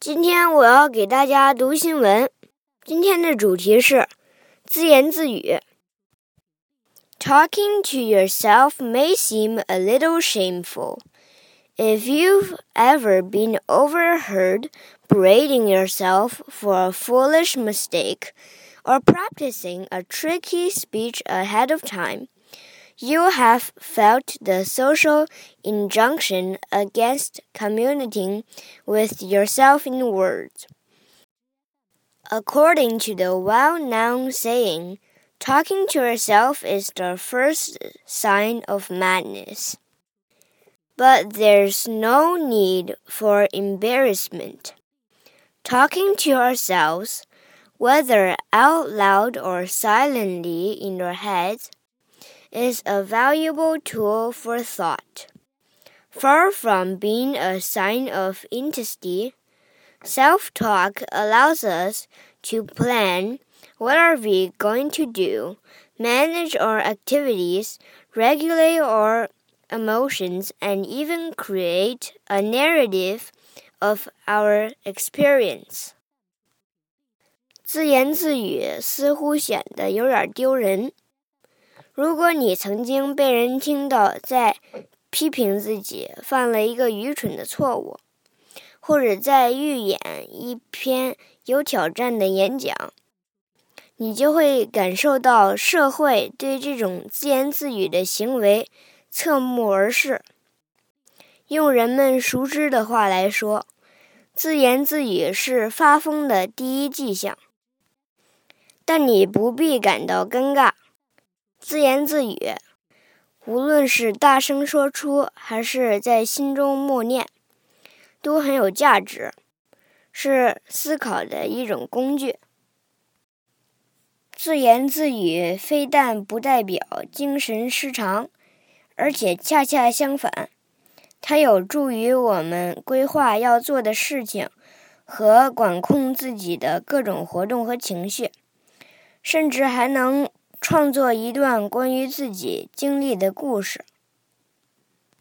[0.00, 2.30] 今天我要给大家读新闻。
[2.84, 4.08] 今天的主题是
[4.64, 5.60] 自言自语。
[7.18, 10.98] Talking to yourself may seem a little shameful.
[11.76, 14.68] If you've ever been overheard
[15.08, 18.32] berating yourself for a foolish mistake
[18.84, 22.28] or practicing a tricky speech ahead of time,
[22.99, 25.25] you have felt the social
[25.63, 28.43] injunction against communicating
[28.85, 30.67] with yourself in words.
[32.29, 34.99] According to the well known saying,
[35.39, 39.77] talking to yourself is the first sign of madness.
[40.97, 44.73] But there's no need for embarrassment.
[45.63, 47.25] Talking to ourselves,
[47.77, 51.71] whether out loud or silently in your heads,
[52.50, 55.26] is a valuable tool for thought.
[56.10, 59.34] Far from being a sign of intensity,
[60.04, 62.06] self talk allows us
[62.42, 63.40] to plan
[63.78, 65.56] what are we going to do,
[65.98, 67.78] manage our activities,
[68.14, 69.28] regulate our
[69.70, 73.32] emotions, and even create a narrative
[73.80, 75.94] of our experience.
[77.64, 80.92] 自言自语似乎显得有点丢人。
[81.99, 84.55] 如果你曾经被人听到在
[85.09, 87.97] 批评自己犯了一个愚蠢的错误，
[88.79, 92.73] 或者在预演一篇有挑战的演讲，
[93.97, 98.69] 你就会感受到社会对这种自言自语的行为
[99.11, 100.21] 侧目而视。
[101.49, 103.67] 用人们熟知的话来说，
[104.33, 107.37] 自言自语是发疯的第一迹象。
[108.85, 110.71] 但你不必感到尴尬。
[111.59, 112.55] 自言自语，
[113.45, 117.27] 无论是大声说出还是在心中默念，
[118.21, 119.33] 都很有价值，
[120.11, 122.37] 是思考的一种工具。
[124.31, 126.79] 自言自语非但不代表
[127.11, 128.29] 精神失常，
[128.95, 130.49] 而且恰恰相反，
[131.19, 134.49] 它有助于我们规划要做的事情
[135.03, 138.31] 和管控自己的各种活动和情绪，
[139.21, 140.31] 甚至还能。
[140.61, 143.85] 创作一段关于自己经历的故事。